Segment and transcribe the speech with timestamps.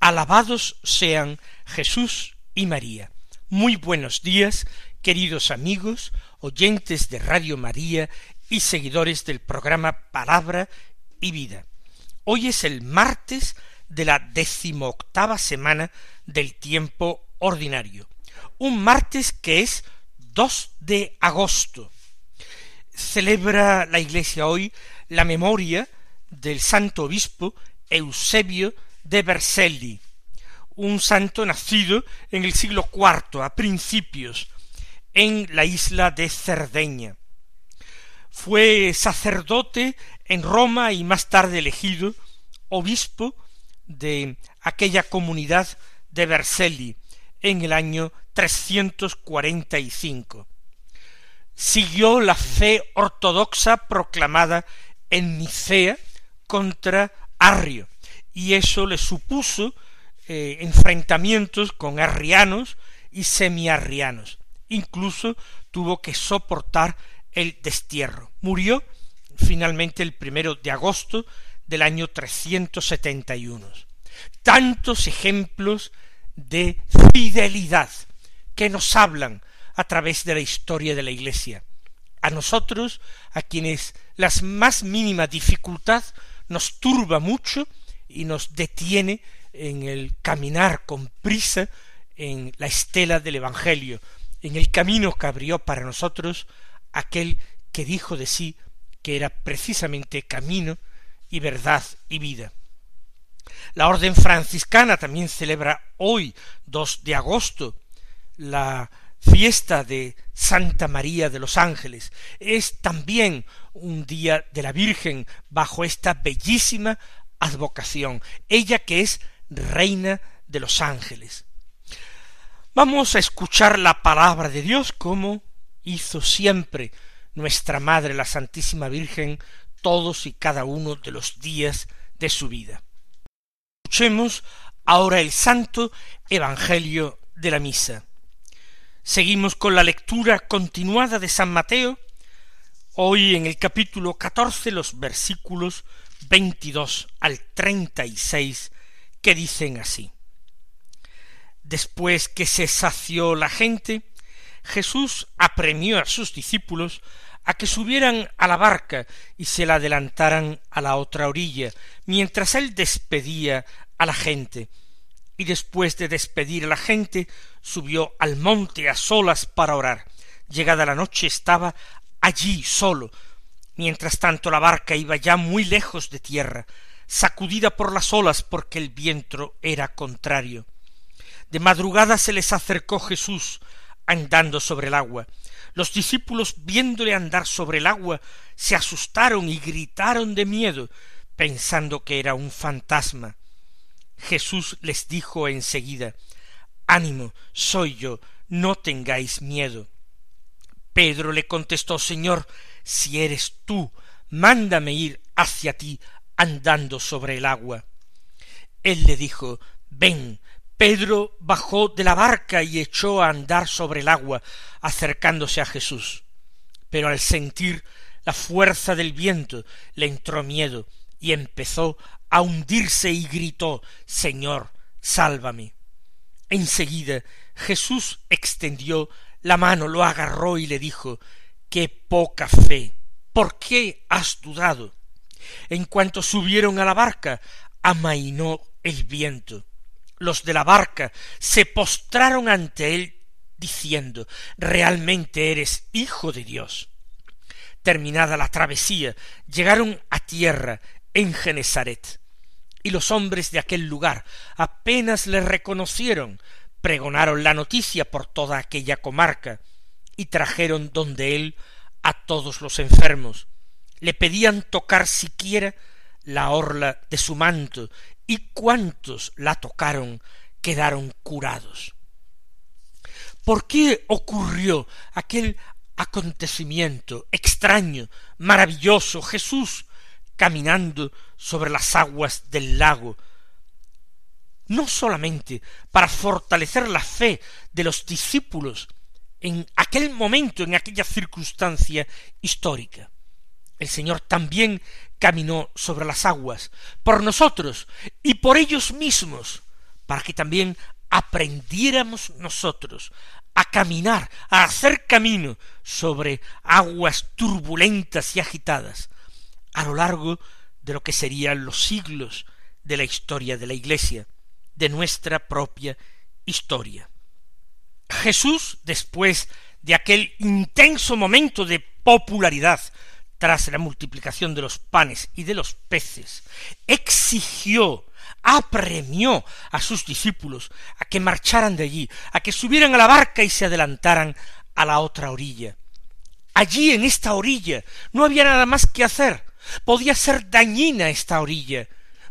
[0.00, 3.10] Alabados sean Jesús y María.
[3.48, 4.66] Muy buenos días,
[5.02, 8.08] queridos amigos, oyentes de Radio María
[8.48, 10.68] y seguidores del programa Palabra
[11.20, 11.66] y Vida.
[12.24, 13.56] Hoy es el martes
[13.88, 15.90] de la decimoctava semana
[16.26, 18.08] del tiempo ordinario.
[18.58, 19.82] Un martes que es
[20.18, 21.90] 2 de agosto
[22.94, 24.72] celebra la Iglesia hoy
[25.08, 25.88] la memoria
[26.30, 27.54] del santo obispo
[27.90, 28.74] Eusebio
[29.08, 30.00] de Vercelli,
[30.76, 34.48] un santo nacido en el siglo IV, a principios,
[35.14, 37.16] en la isla de Cerdeña.
[38.30, 42.14] Fue sacerdote en Roma y más tarde elegido
[42.68, 43.34] obispo
[43.86, 45.66] de aquella comunidad
[46.10, 46.96] de Vercelli
[47.40, 50.46] en el año 345
[51.58, 54.64] siguió la fe ortodoxa proclamada
[55.10, 55.98] en Nicea
[56.46, 57.88] contra Arrio,
[58.38, 59.74] y eso le supuso
[60.28, 62.76] eh, enfrentamientos con arrianos
[63.10, 64.38] y semiarrianos.
[64.68, 65.36] Incluso
[65.72, 66.96] tuvo que soportar
[67.32, 68.30] el destierro.
[68.40, 68.84] Murió
[69.34, 71.26] finalmente el primero de agosto
[71.66, 73.68] del año 371.
[74.44, 75.90] Tantos ejemplos
[76.36, 76.80] de
[77.12, 77.90] fidelidad
[78.54, 79.42] que nos hablan
[79.74, 81.64] a través de la historia de la Iglesia.
[82.22, 83.00] A nosotros,
[83.32, 86.04] a quienes la más mínima dificultad
[86.46, 87.66] nos turba mucho
[88.08, 91.68] y nos detiene en el caminar con prisa
[92.16, 94.00] en la estela del Evangelio,
[94.42, 96.46] en el camino que abrió para nosotros
[96.92, 97.38] aquel
[97.72, 98.56] que dijo de sí
[99.02, 100.78] que era precisamente camino
[101.28, 102.52] y verdad y vida.
[103.74, 106.34] La orden franciscana también celebra hoy,
[106.66, 107.76] 2 de agosto,
[108.36, 112.12] la fiesta de Santa María de los Ángeles.
[112.38, 116.98] Es también un día de la Virgen bajo esta bellísima
[117.40, 121.44] advocación, ella que es reina de los ángeles.
[122.74, 125.42] Vamos a escuchar la palabra de Dios como
[125.82, 126.92] hizo siempre
[127.34, 129.38] nuestra Madre la Santísima Virgen
[129.80, 131.88] todos y cada uno de los días
[132.18, 132.82] de su vida.
[133.84, 134.44] Escuchemos
[134.84, 135.92] ahora el santo
[136.28, 138.04] Evangelio de la Misa.
[139.02, 141.98] Seguimos con la lectura continuada de San Mateo,
[142.94, 145.84] hoy en el capítulo catorce los versículos
[146.28, 148.72] veintidós al treinta y seis
[149.20, 150.10] que dicen así.
[151.62, 154.02] Después que se sació la gente,
[154.64, 157.02] Jesús apremió a sus discípulos
[157.44, 159.06] a que subieran a la barca
[159.36, 161.72] y se la adelantaran a la otra orilla,
[162.04, 163.64] mientras él despedía
[163.96, 164.68] a la gente,
[165.36, 167.28] y después de despedir a la gente,
[167.62, 170.04] subió al monte a solas para orar.
[170.48, 171.74] Llegada la noche estaba
[172.20, 173.10] allí solo.
[173.78, 176.66] Mientras tanto la barca iba ya muy lejos de tierra,
[177.06, 180.66] sacudida por las olas porque el viento era contrario.
[181.48, 183.60] De madrugada se les acercó Jesús
[184.04, 185.28] andando sobre el agua.
[185.74, 188.20] Los discípulos viéndole andar sobre el agua
[188.56, 190.90] se asustaron y gritaron de miedo,
[191.36, 193.36] pensando que era un fantasma.
[194.16, 196.16] Jesús les dijo enseguida
[196.88, 198.18] Ánimo, soy yo,
[198.48, 199.86] no tengáis miedo.
[200.92, 202.48] Pedro le contestó Señor,
[202.88, 203.92] si eres tú,
[204.30, 206.00] mándame ir hacia ti
[206.36, 207.84] andando sobre el agua.
[208.82, 210.40] Él le dijo Ven.
[210.78, 214.42] Pedro bajó de la barca y echó a andar sobre el agua,
[214.80, 216.24] acercándose a Jesús.
[216.88, 217.84] Pero al sentir
[218.24, 220.88] la fuerza del viento le entró miedo
[221.20, 221.98] y empezó
[222.30, 224.70] a hundirse y gritó Señor,
[225.02, 225.74] sálvame.
[226.48, 227.22] Enseguida
[227.54, 229.10] Jesús extendió
[229.42, 231.20] la mano, lo agarró y le dijo
[231.68, 232.94] Qué poca fe.
[233.32, 234.94] ¿Por qué has dudado?
[235.68, 237.40] En cuanto subieron a la barca,
[237.82, 239.64] amainó el viento.
[240.18, 243.18] Los de la barca se postraron ante él
[243.56, 244.26] diciendo
[244.56, 246.88] Realmente eres hijo de Dios.
[247.82, 249.14] Terminada la travesía,
[249.46, 250.80] llegaron a tierra
[251.14, 252.20] en Genesaret.
[252.82, 254.24] Y los hombres de aquel lugar
[254.56, 256.40] apenas le reconocieron,
[256.80, 259.60] pregonaron la noticia por toda aquella comarca,
[260.18, 261.54] y trajeron donde él
[262.02, 263.46] a todos los enfermos,
[264.00, 265.76] le pedían tocar siquiera
[266.24, 267.88] la orla de su manto,
[268.26, 270.20] y cuantos la tocaron
[270.60, 271.94] quedaron curados.
[273.44, 275.56] ¿Por qué ocurrió aquel
[275.96, 279.86] acontecimiento extraño, maravilloso, Jesús
[280.34, 283.16] caminando sobre las aguas del lago,
[284.66, 285.62] no solamente
[285.92, 287.40] para fortalecer la fe
[287.72, 288.88] de los discípulos
[289.40, 292.06] en aquel momento, en aquella circunstancia
[292.40, 293.10] histórica.
[293.78, 294.82] El Señor también
[295.18, 296.70] caminó sobre las aguas
[297.02, 297.86] por nosotros
[298.22, 299.62] y por ellos mismos,
[300.06, 300.76] para que también
[301.10, 303.12] aprendiéramos nosotros
[303.54, 309.10] a caminar, a hacer camino sobre aguas turbulentas y agitadas,
[309.74, 310.38] a lo largo
[310.82, 312.46] de lo que serían los siglos
[312.84, 314.26] de la historia de la Iglesia,
[314.74, 315.96] de nuestra propia
[316.46, 317.10] historia.
[318.18, 319.48] Jesús, después
[319.82, 322.80] de aquel intenso momento de popularidad
[323.38, 326.42] tras la multiplicación de los panes y de los peces,
[326.86, 328.04] exigió
[328.42, 333.42] apremió a sus discípulos a que marcharan de allí, a que subieran a la barca
[333.42, 334.36] y se adelantaran
[334.74, 335.76] a la otra orilla.
[336.54, 339.44] Allí en esta orilla no había nada más que hacer.
[339.84, 341.88] Podía ser dañina esta orilla,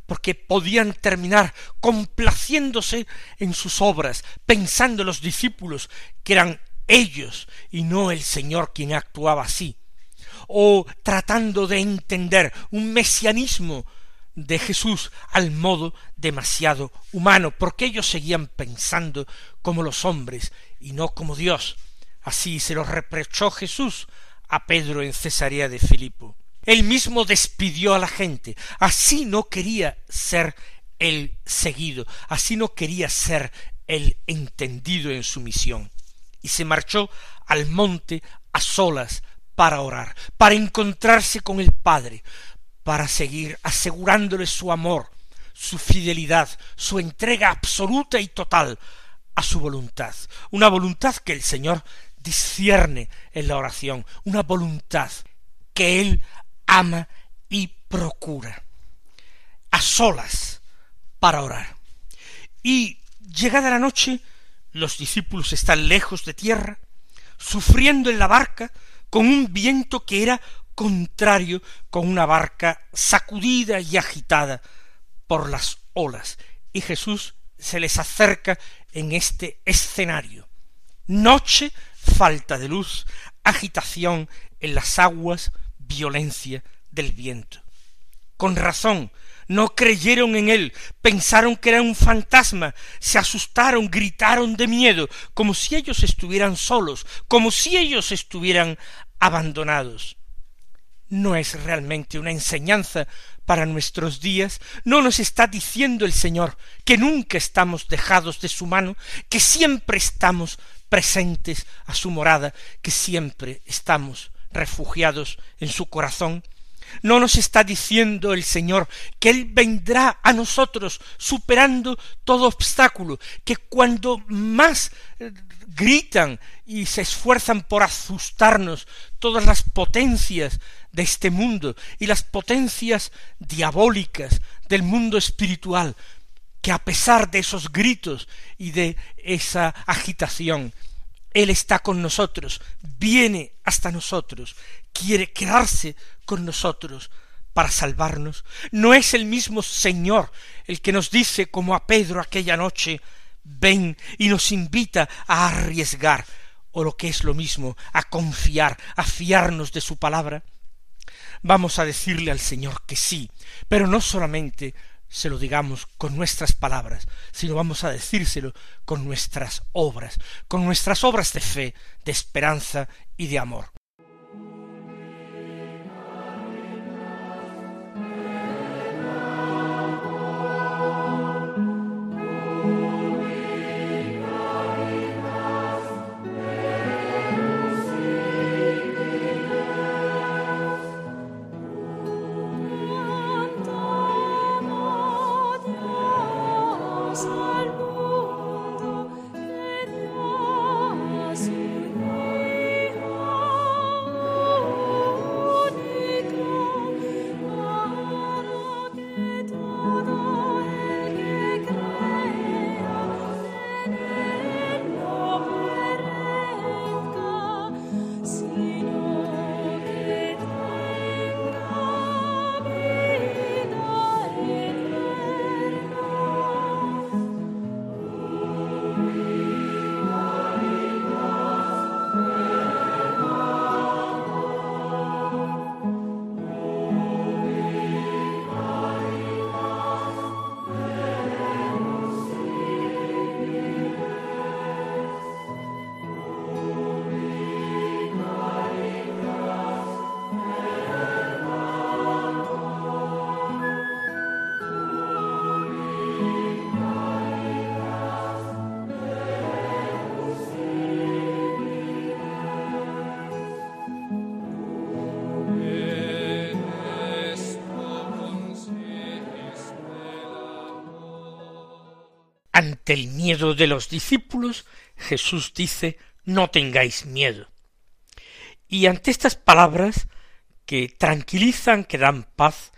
[0.07, 3.05] porque podían terminar complaciéndose
[3.37, 5.89] en sus obras, pensando los discípulos
[6.23, 9.77] que eran ellos y no el Señor quien actuaba así,
[10.47, 13.85] o tratando de entender un mesianismo
[14.33, 19.27] de Jesús al modo demasiado humano, porque ellos seguían pensando
[19.61, 21.75] como los hombres y no como Dios.
[22.21, 24.07] Así se lo reprochó Jesús
[24.47, 26.37] a Pedro en Cesarea de Filipo.
[26.67, 28.55] Él mismo despidió a la gente.
[28.77, 30.53] Así no quería ser
[30.99, 33.53] el seguido, así no quería ser
[33.87, 35.89] el entendido en su misión.
[36.41, 37.09] Y se marchó
[37.45, 38.21] al monte
[38.51, 39.23] a solas
[39.55, 42.21] para orar, para encontrarse con el Padre,
[42.83, 45.09] para seguir asegurándole su amor,
[45.53, 48.77] su fidelidad, su entrega absoluta y total
[49.35, 50.13] a su voluntad,
[50.51, 51.81] una voluntad que el Señor
[52.17, 55.09] discierne en la oración, una voluntad
[55.77, 56.23] que Él
[56.67, 57.07] ama
[57.49, 58.63] y procura,
[59.71, 60.61] a solas
[61.19, 61.75] para orar.
[62.61, 64.19] Y llegada la noche,
[64.71, 66.77] los discípulos están lejos de tierra,
[67.37, 68.71] sufriendo en la barca
[69.09, 70.41] con un viento que era
[70.75, 74.61] contrario con una barca sacudida y agitada
[75.25, 76.37] por las olas,
[76.71, 78.59] y Jesús se les acerca
[78.91, 80.47] en este escenario.
[81.07, 83.07] Noche, falta de luz,
[83.43, 84.29] agitación
[84.59, 85.51] en las aguas,
[85.87, 87.61] violencia del viento.
[88.37, 89.11] Con razón,
[89.47, 95.53] no creyeron en él, pensaron que era un fantasma, se asustaron, gritaron de miedo, como
[95.53, 98.77] si ellos estuvieran solos, como si ellos estuvieran
[99.19, 100.17] abandonados
[101.09, 103.07] no es realmente una enseñanza
[103.45, 108.65] para nuestros días, no nos está diciendo el Señor que nunca estamos dejados de su
[108.65, 108.97] mano,
[109.29, 116.43] que siempre estamos presentes a su morada, que siempre estamos refugiados en su corazón,
[117.01, 118.87] no nos está diciendo el Señor
[119.19, 125.31] que Él vendrá a nosotros superando todo obstáculo, que cuando más eh,
[125.67, 128.87] gritan y se esfuerzan por asustarnos
[129.19, 130.59] todas las potencias
[130.91, 135.95] de este mundo y las potencias diabólicas del mundo espiritual,
[136.61, 138.27] que a pesar de esos gritos
[138.57, 140.73] y de esa agitación,
[141.37, 144.55] Él está con nosotros, viene hasta nosotros,
[144.91, 147.11] quiere quedarse con nosotros
[147.53, 148.43] para salvarnos.
[148.71, 150.31] No es el mismo Señor
[150.65, 153.01] el que nos dice, como a Pedro aquella noche,
[153.43, 156.25] ven y nos invita a arriesgar,
[156.71, 160.43] o lo que es lo mismo, a confiar, a fiarnos de su palabra
[161.43, 163.29] vamos a decirle al Señor que sí,
[163.67, 164.73] pero no solamente
[165.09, 168.53] se lo digamos con nuestras palabras, sino vamos a decírselo
[168.85, 171.73] con nuestras obras, con nuestras obras de fe,
[172.05, 173.71] de esperanza y de amor.
[272.67, 274.65] Ante el miedo de los discípulos,
[274.97, 277.49] Jesús dice no tengáis miedo.
[278.67, 280.07] Y ante estas palabras
[280.65, 282.73] que tranquilizan, que dan paz,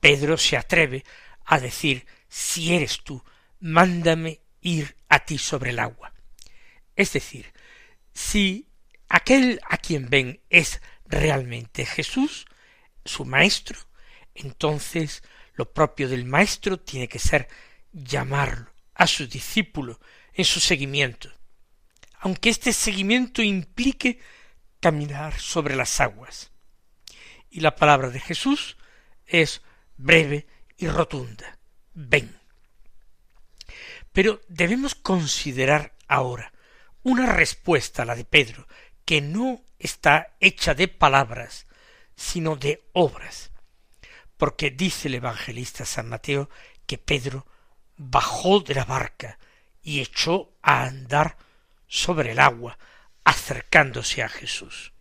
[0.00, 1.04] Pedro se atreve
[1.44, 3.22] a decir si eres tú,
[3.60, 6.12] mándame ir a ti sobre el agua.
[6.96, 7.52] Es decir,
[8.12, 8.66] si
[9.08, 12.46] aquel a quien ven es realmente Jesús,
[13.04, 13.78] su maestro,
[14.34, 15.22] entonces
[15.54, 17.48] lo propio del maestro tiene que ser
[17.92, 18.70] llamarlo
[19.00, 19.98] a su discípulo
[20.34, 21.32] en su seguimiento,
[22.18, 24.20] aunque este seguimiento implique
[24.78, 26.50] caminar sobre las aguas.
[27.48, 28.76] Y la palabra de Jesús
[29.24, 29.62] es
[29.96, 31.58] breve y rotunda.
[31.94, 32.38] Ven.
[34.12, 36.52] Pero debemos considerar ahora
[37.02, 38.68] una respuesta a la de Pedro,
[39.06, 41.66] que no está hecha de palabras,
[42.16, 43.50] sino de obras.
[44.36, 46.50] Porque dice el evangelista San Mateo
[46.86, 47.46] que Pedro
[48.02, 49.38] bajó de la barca
[49.82, 51.36] y echó a andar
[51.86, 52.78] sobre el agua,
[53.24, 54.92] acercándose a Jesús.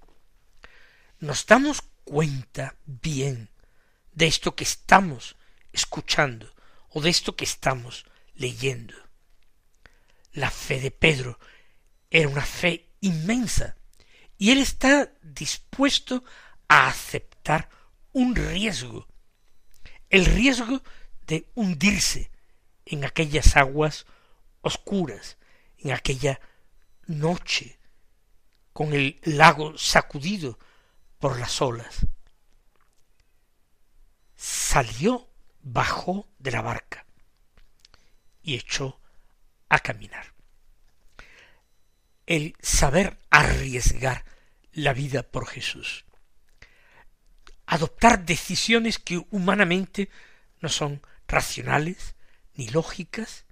[1.20, 3.50] Nos damos cuenta bien
[4.12, 5.38] de esto que estamos
[5.72, 6.54] escuchando
[6.90, 8.96] o de esto que estamos leyendo.
[10.34, 11.40] La fe de Pedro
[12.12, 13.78] era una fe inmensa
[14.38, 16.26] y él está dispuesto
[16.68, 17.70] a aceptar
[18.12, 19.08] un riesgo,
[20.10, 20.84] el riesgo
[21.26, 22.30] de hundirse
[22.90, 24.08] en aquellas aguas
[24.62, 25.38] oscuras,
[25.78, 26.42] en aquella
[27.06, 27.80] noche,
[28.74, 30.58] con el lago sacudido
[31.20, 32.08] por las olas.
[34.36, 35.30] Salió,
[35.62, 37.06] bajó de la barca
[38.42, 39.00] y echó
[39.70, 40.34] a caminar.
[42.26, 44.26] El saber arriesgar
[44.72, 46.06] la vida por Jesús.
[47.68, 50.10] Adoptar decisiones que humanamente
[50.60, 52.16] no son racionales
[52.60, 53.46] ni lógicas,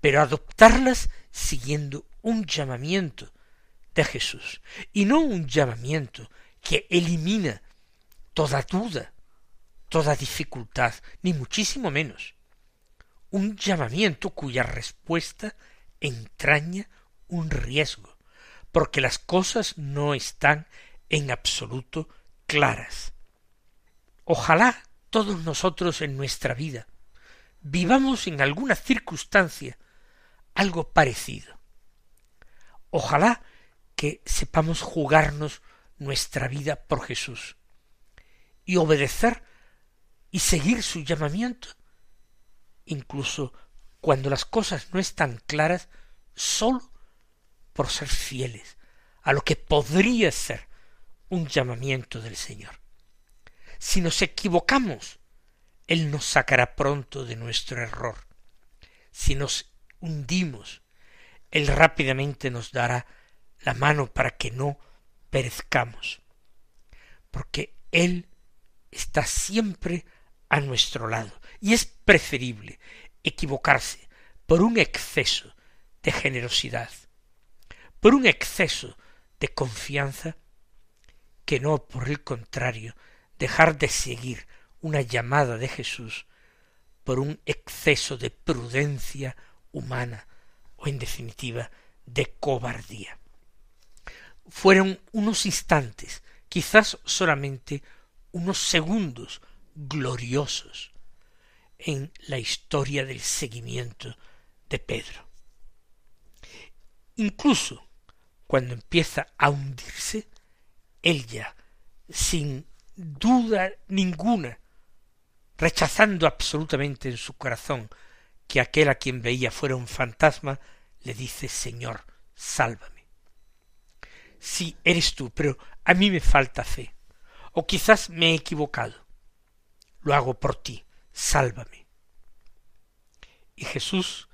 [0.00, 3.32] pero adoptarlas siguiendo un llamamiento
[3.94, 4.60] de Jesús,
[4.92, 6.28] y no un llamamiento
[6.60, 7.62] que elimina
[8.34, 9.12] toda duda,
[9.88, 12.34] toda dificultad, ni muchísimo menos,
[13.30, 15.54] un llamamiento cuya respuesta
[16.00, 16.88] entraña
[17.28, 18.18] un riesgo,
[18.72, 20.66] porque las cosas no están
[21.08, 22.08] en absoluto
[22.48, 23.12] claras.
[24.24, 26.88] Ojalá todos nosotros en nuestra vida
[27.60, 29.78] vivamos en alguna circunstancia
[30.54, 31.58] algo parecido.
[32.90, 33.42] Ojalá
[33.94, 35.62] que sepamos jugarnos
[35.98, 37.56] nuestra vida por Jesús
[38.64, 39.42] y obedecer
[40.30, 41.68] y seguir su llamamiento,
[42.84, 43.52] incluso
[44.00, 45.88] cuando las cosas no están claras,
[46.34, 46.90] sólo
[47.72, 48.76] por ser fieles
[49.22, 50.68] a lo que podría ser
[51.28, 52.80] un llamamiento del Señor.
[53.78, 55.19] Si nos equivocamos,
[55.90, 58.16] Él nos sacará pronto de nuestro error.
[59.10, 60.82] Si nos hundimos,
[61.50, 63.06] Él rápidamente nos dará
[63.62, 64.78] la mano para que no
[65.30, 66.22] perezcamos,
[67.32, 68.28] porque Él
[68.92, 70.04] está siempre
[70.48, 72.78] a nuestro lado, y es preferible
[73.24, 74.08] equivocarse
[74.46, 75.56] por un exceso
[76.04, 76.92] de generosidad,
[77.98, 78.96] por un exceso
[79.40, 80.36] de confianza,
[81.44, 82.94] que no por el contrario
[83.40, 84.46] dejar de seguir
[84.80, 86.26] una llamada de Jesús
[87.04, 89.36] por un exceso de prudencia
[89.72, 90.26] humana
[90.76, 91.70] o en definitiva
[92.06, 93.18] de cobardía.
[94.48, 97.82] Fueron unos instantes, quizás solamente
[98.32, 99.40] unos segundos
[99.74, 100.92] gloriosos
[101.78, 104.16] en la historia del seguimiento
[104.68, 105.26] de Pedro.
[107.16, 107.86] Incluso
[108.46, 110.28] cuando empieza a hundirse,
[111.02, 111.54] él ya,
[112.08, 114.58] sin duda ninguna,
[115.60, 117.90] rechazando absolutamente en su corazón
[118.48, 120.58] que aquel a quien veía fuera un fantasma,
[121.02, 123.06] le dice Señor, sálvame.
[124.38, 126.94] Sí, eres tú, pero a mí me falta fe.
[127.52, 129.06] O quizás me he equivocado.
[130.00, 131.86] Lo hago por ti, sálvame.
[133.54, 134.28] Y Jesús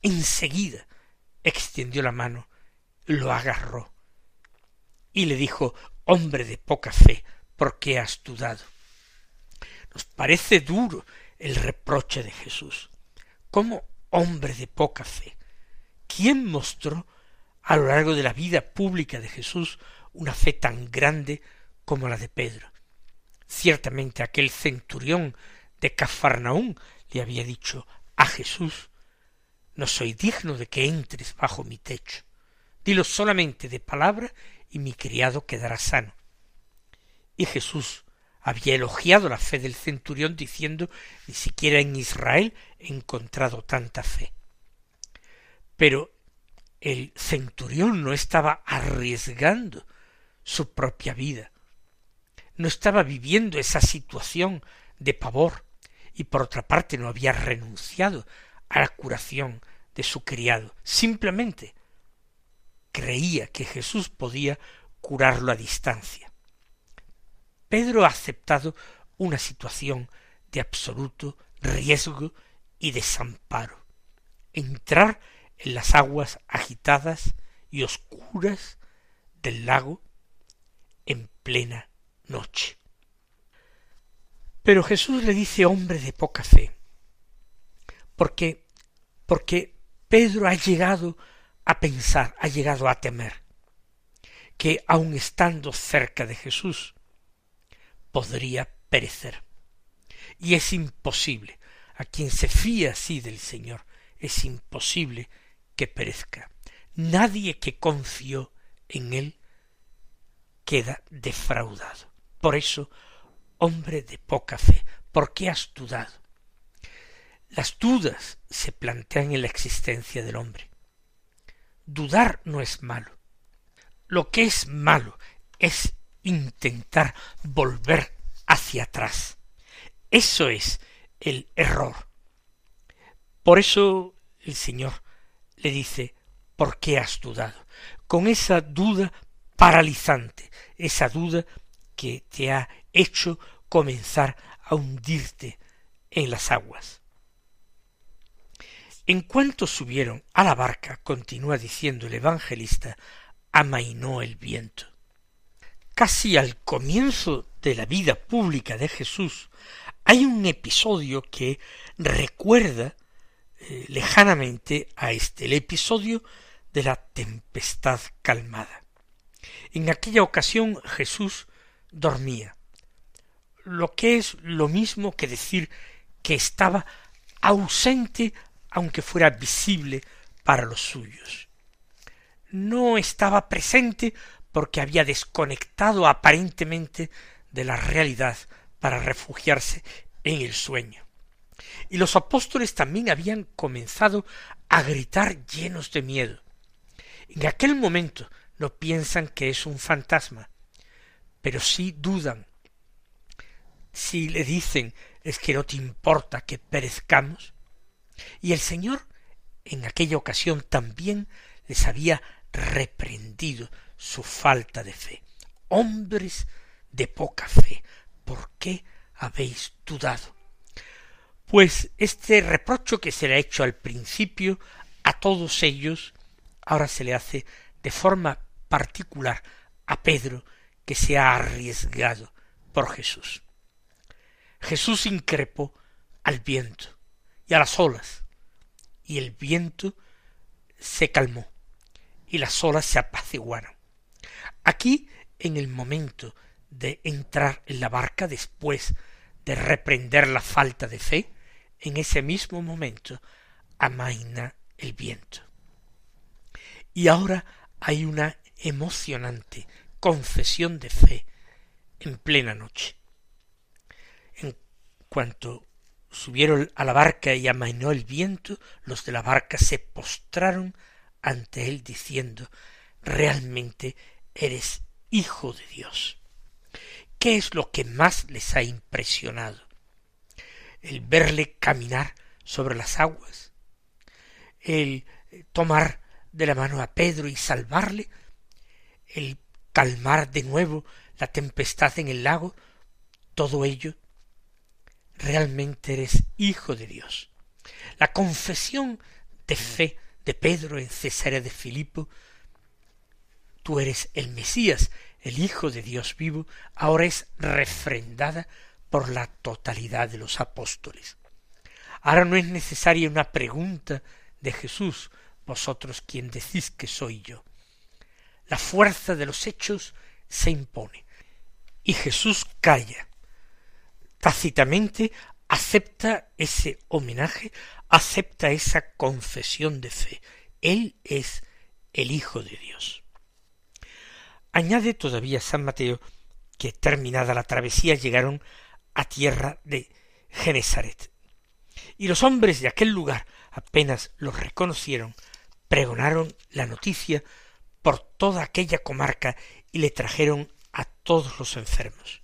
[0.00, 0.86] enseguida
[1.44, 2.48] extendió la mano,
[3.04, 3.92] lo agarró
[5.12, 7.22] y le dijo, hombre de poca fe,
[7.56, 8.64] ¿por qué has dudado?
[9.92, 11.04] Nos parece duro
[11.38, 12.90] el reproche de Jesús,
[13.50, 15.36] como hombre de poca fe.
[16.06, 17.06] ¿Quién mostró
[17.62, 19.78] a lo largo de la vida pública de Jesús
[20.12, 21.42] una fe tan grande
[21.84, 22.70] como la de Pedro?
[23.46, 25.36] Ciertamente aquel centurión
[25.80, 26.78] de Cafarnaún
[27.10, 28.90] le había dicho a Jesús
[29.80, 32.22] no soy digno de que entres bajo mi techo.
[32.84, 34.30] Dilo solamente de palabra
[34.68, 36.14] y mi criado quedará sano.
[37.34, 38.04] Y Jesús
[38.40, 40.88] había elogiado la fe del centurión diciendo
[41.26, 44.32] ni siquiera en Israel he encontrado tanta fe.
[45.76, 46.12] Pero
[46.80, 49.86] el centurión no estaba arriesgando
[50.42, 51.52] su propia vida,
[52.56, 54.64] no estaba viviendo esa situación
[54.98, 55.64] de pavor,
[56.14, 58.26] y por otra parte no había renunciado
[58.68, 59.60] a la curación
[59.94, 61.74] de su criado, simplemente
[62.92, 64.58] creía que Jesús podía
[65.00, 66.29] curarlo a distancia.
[67.70, 68.74] Pedro ha aceptado
[69.16, 70.10] una situación
[70.50, 72.34] de absoluto riesgo
[72.80, 73.86] y desamparo.
[74.52, 75.20] Entrar
[75.56, 77.36] en las aguas agitadas
[77.70, 78.78] y oscuras
[79.40, 80.02] del lago
[81.06, 81.88] en plena
[82.26, 82.76] noche.
[84.64, 86.76] Pero Jesús le dice hombre de poca fe,
[88.16, 88.66] porque
[89.26, 89.76] porque
[90.08, 91.16] Pedro ha llegado
[91.64, 93.44] a pensar, ha llegado a temer
[94.56, 96.94] que aun estando cerca de Jesús
[98.12, 99.42] podría perecer.
[100.38, 101.58] Y es imposible,
[101.94, 103.84] a quien se fía así del Señor,
[104.18, 105.28] es imposible
[105.76, 106.50] que perezca.
[106.94, 108.52] Nadie que confió
[108.88, 109.38] en él
[110.64, 112.12] queda defraudado.
[112.40, 112.90] Por eso,
[113.58, 116.12] hombre de poca fe, ¿por qué has dudado?
[117.50, 120.70] Las dudas se plantean en la existencia del hombre.
[121.84, 123.18] Dudar no es malo.
[124.06, 125.18] Lo que es malo
[125.58, 129.38] es intentar volver hacia atrás.
[130.10, 130.80] Eso es
[131.20, 132.08] el error.
[133.42, 135.02] Por eso el Señor
[135.56, 136.14] le dice,
[136.56, 137.66] ¿por qué has dudado?
[138.06, 139.12] Con esa duda
[139.56, 141.44] paralizante, esa duda
[141.94, 145.58] que te ha hecho comenzar a hundirte
[146.10, 147.02] en las aguas.
[149.06, 152.96] En cuanto subieron a la barca, continúa diciendo el evangelista,
[153.52, 154.86] amainó el viento.
[156.00, 159.50] Casi al comienzo de la vida pública de Jesús
[160.02, 161.60] hay un episodio que
[161.98, 162.96] recuerda
[163.58, 166.22] eh, lejanamente a este, el episodio
[166.72, 168.82] de la tempestad calmada.
[169.72, 171.48] En aquella ocasión Jesús
[171.90, 172.56] dormía,
[173.64, 175.68] lo que es lo mismo que decir
[176.22, 176.86] que estaba
[177.42, 178.32] ausente
[178.70, 180.00] aunque fuera visible
[180.44, 181.48] para los suyos.
[182.52, 184.14] No estaba presente
[184.52, 187.10] porque había desconectado aparentemente
[187.50, 188.36] de la realidad
[188.78, 189.82] para refugiarse
[190.24, 191.06] en el sueño.
[191.88, 194.24] Y los apóstoles también habían comenzado
[194.68, 196.42] a gritar llenos de miedo.
[197.28, 200.50] En aquel momento no piensan que es un fantasma,
[201.42, 202.46] pero sí dudan.
[203.92, 207.52] Si le dicen es que no te importa que perezcamos,
[208.40, 209.06] y el Señor
[209.64, 211.28] en aquella ocasión también
[211.66, 215.22] les había reprendido su falta de fe.
[215.68, 216.46] Hombres
[216.90, 217.84] de poca fe,
[218.24, 218.82] ¿por qué
[219.14, 220.34] habéis dudado?
[221.46, 224.58] Pues este reprocho que se le ha hecho al principio
[225.02, 226.14] a todos ellos,
[226.64, 227.44] ahora se le hace
[227.82, 229.42] de forma particular
[229.84, 230.44] a Pedro,
[230.86, 232.32] que se ha arriesgado
[232.72, 233.42] por Jesús.
[234.60, 235.74] Jesús increpó
[236.24, 236.98] al viento
[237.46, 238.24] y a las olas,
[239.04, 239.94] y el viento
[240.78, 241.46] se calmó,
[242.26, 243.79] y las olas se apaciguaron.
[244.64, 246.34] Aquí, en el momento
[246.70, 248.94] de entrar en la barca después
[249.44, 251.32] de reprender la falta de fe,
[251.80, 253.20] en ese mismo momento
[253.78, 255.40] amaina el viento.
[256.92, 257.44] Y ahora
[257.80, 259.66] hay una emocionante
[259.98, 261.26] confesión de fe
[261.98, 262.96] en plena noche.
[264.36, 264.56] En
[265.08, 265.66] cuanto
[266.10, 270.76] subieron a la barca y amainó el viento, los de la barca se postraron
[271.22, 272.50] ante él diciendo
[273.02, 273.96] realmente
[274.34, 276.18] eres hijo de Dios.
[277.18, 279.60] ¿Qué es lo que más les ha impresionado?
[280.80, 282.14] El verle caminar
[282.44, 283.52] sobre las aguas,
[284.60, 285.04] el
[285.52, 286.00] tomar
[286.32, 288.08] de la mano a Pedro y salvarle,
[289.06, 289.38] el
[289.72, 290.84] calmar de nuevo
[291.18, 292.54] la tempestad en el lago,
[293.34, 293.94] todo ello
[295.16, 297.30] realmente eres hijo de Dios.
[297.98, 298.98] La confesión
[299.46, 302.08] de fe de Pedro en Cesarea de Filipo,
[303.70, 308.48] tú eres el Mesías, el Hijo de Dios vivo, ahora es refrendada
[308.90, 311.18] por la totalidad de los apóstoles.
[312.00, 314.02] Ahora no es necesaria una pregunta
[314.40, 315.12] de Jesús,
[315.46, 317.44] vosotros quien decís que soy yo.
[318.48, 319.94] La fuerza de los hechos
[320.28, 321.04] se impone,
[321.84, 323.06] y Jesús calla,
[324.18, 325.12] tácitamente
[325.46, 327.52] acepta ese homenaje,
[327.88, 330.20] acepta esa confesión de fe.
[330.60, 331.44] Él es
[331.92, 333.04] el Hijo de Dios.
[334.52, 336.00] Añade todavía San Mateo
[336.58, 338.42] que terminada la travesía llegaron
[338.94, 339.88] a tierra de
[340.28, 341.10] Genezaret.
[341.96, 345.14] Y los hombres de aquel lugar apenas los reconocieron
[345.68, 347.22] pregonaron la noticia
[347.82, 349.36] por toda aquella comarca
[349.72, 352.20] y le trajeron a todos los enfermos.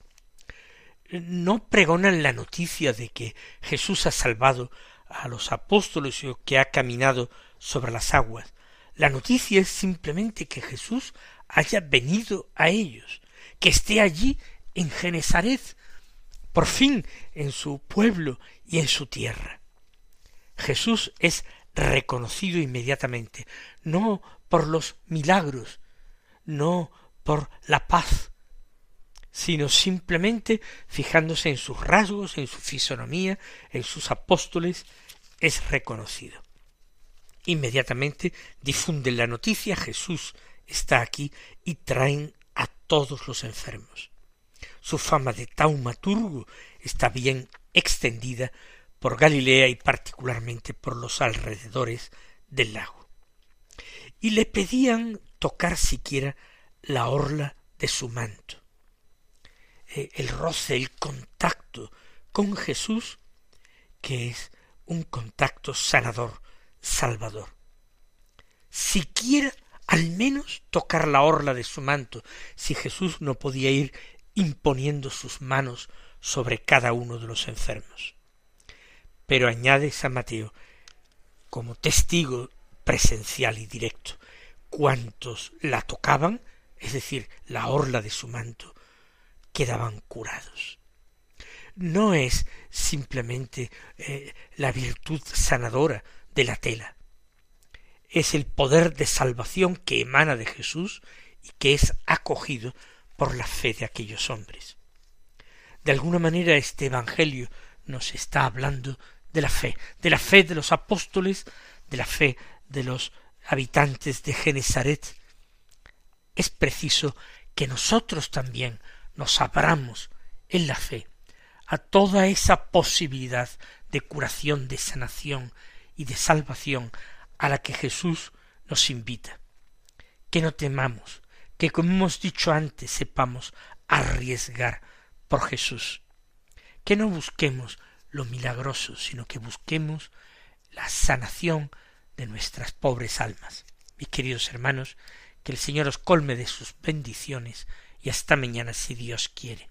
[1.11, 4.71] No pregonan la noticia de que Jesús ha salvado
[5.09, 8.53] a los apóstoles o que ha caminado sobre las aguas.
[8.97, 11.13] La noticia es simplemente que Jesús
[11.49, 13.21] haya venido a ellos,
[13.61, 14.39] que esté allí
[14.75, 15.77] en Genesaret,
[16.53, 19.61] por fin en su pueblo y en su tierra.
[20.57, 23.47] Jesús es reconocido inmediatamente,
[23.83, 25.81] no por los milagros,
[26.47, 26.91] no
[27.23, 28.33] por la paz,
[29.31, 33.39] sino simplemente fijándose en sus rasgos, en su fisonomía,
[33.71, 34.87] en sus apóstoles,
[35.41, 36.46] es reconocido.
[37.47, 40.35] Inmediatamente difunden la noticia, Jesús
[40.67, 41.33] está aquí
[41.65, 44.11] y traen a todos los enfermos.
[44.81, 46.47] Su fama de taumaturgo
[46.81, 48.53] está bien extendida
[48.99, 52.11] por Galilea y particularmente por los alrededores
[52.49, 53.09] del lago.
[54.21, 56.37] Y le pedían tocar siquiera
[56.83, 58.63] la orla de su manto.
[59.95, 61.93] Eh, el roce, el contacto
[62.33, 63.19] con Jesús,
[64.01, 64.51] que es
[64.87, 66.41] un contacto sanador,
[66.87, 67.49] salvador.
[68.71, 69.53] Siquiera
[69.87, 72.23] al menos tocar la orla de su manto,
[72.55, 73.93] si Jesús no podía ir
[74.35, 75.89] imponiendo sus manos
[76.21, 78.15] sobre cada uno de los enfermos.
[79.27, 80.53] Pero añade San Mateo,
[81.51, 82.51] como testigo
[82.85, 84.19] presencial y directo,
[84.69, 86.43] cuantos la tocaban,
[86.79, 88.75] es decir, la orla de su manto,
[89.53, 90.79] quedaban curados.
[91.75, 96.03] No es simplemente eh, la virtud sanadora
[96.37, 96.97] de la tela,
[98.09, 101.03] es el poder de salvación que emana de Jesús
[101.43, 102.75] y que es acogido
[103.17, 104.77] por la fe de aquellos hombres.
[105.83, 107.49] De alguna manera este Evangelio
[107.87, 108.99] nos está hablando
[109.33, 111.47] de la fe, de la fe de los apóstoles,
[111.89, 112.37] de la fe
[112.69, 113.13] de los
[113.47, 115.17] habitantes de Genesaret.
[116.35, 117.17] Es preciso
[117.55, 118.81] que nosotros también
[119.15, 120.11] nos abramos
[120.49, 121.07] en la fe
[121.67, 123.49] a toda esa posibilidad
[123.91, 125.53] de curación, de sanación
[125.97, 126.93] y de salvación
[127.39, 128.33] a la que Jesús
[128.67, 129.41] nos invita.
[130.31, 131.23] Que no temamos,
[131.57, 133.55] que como hemos dicho antes sepamos
[133.89, 134.83] arriesgar
[135.29, 136.03] por Jesús.
[136.85, 137.79] Que no busquemos
[138.11, 140.11] lo milagroso, sino que busquemos
[140.71, 141.71] la sanación
[142.17, 143.65] de nuestras pobres almas.
[143.97, 144.97] Mis queridos hermanos,
[145.43, 147.67] que el Señor os colme de sus bendiciones
[148.01, 149.71] y hasta mañana si Dios quiere.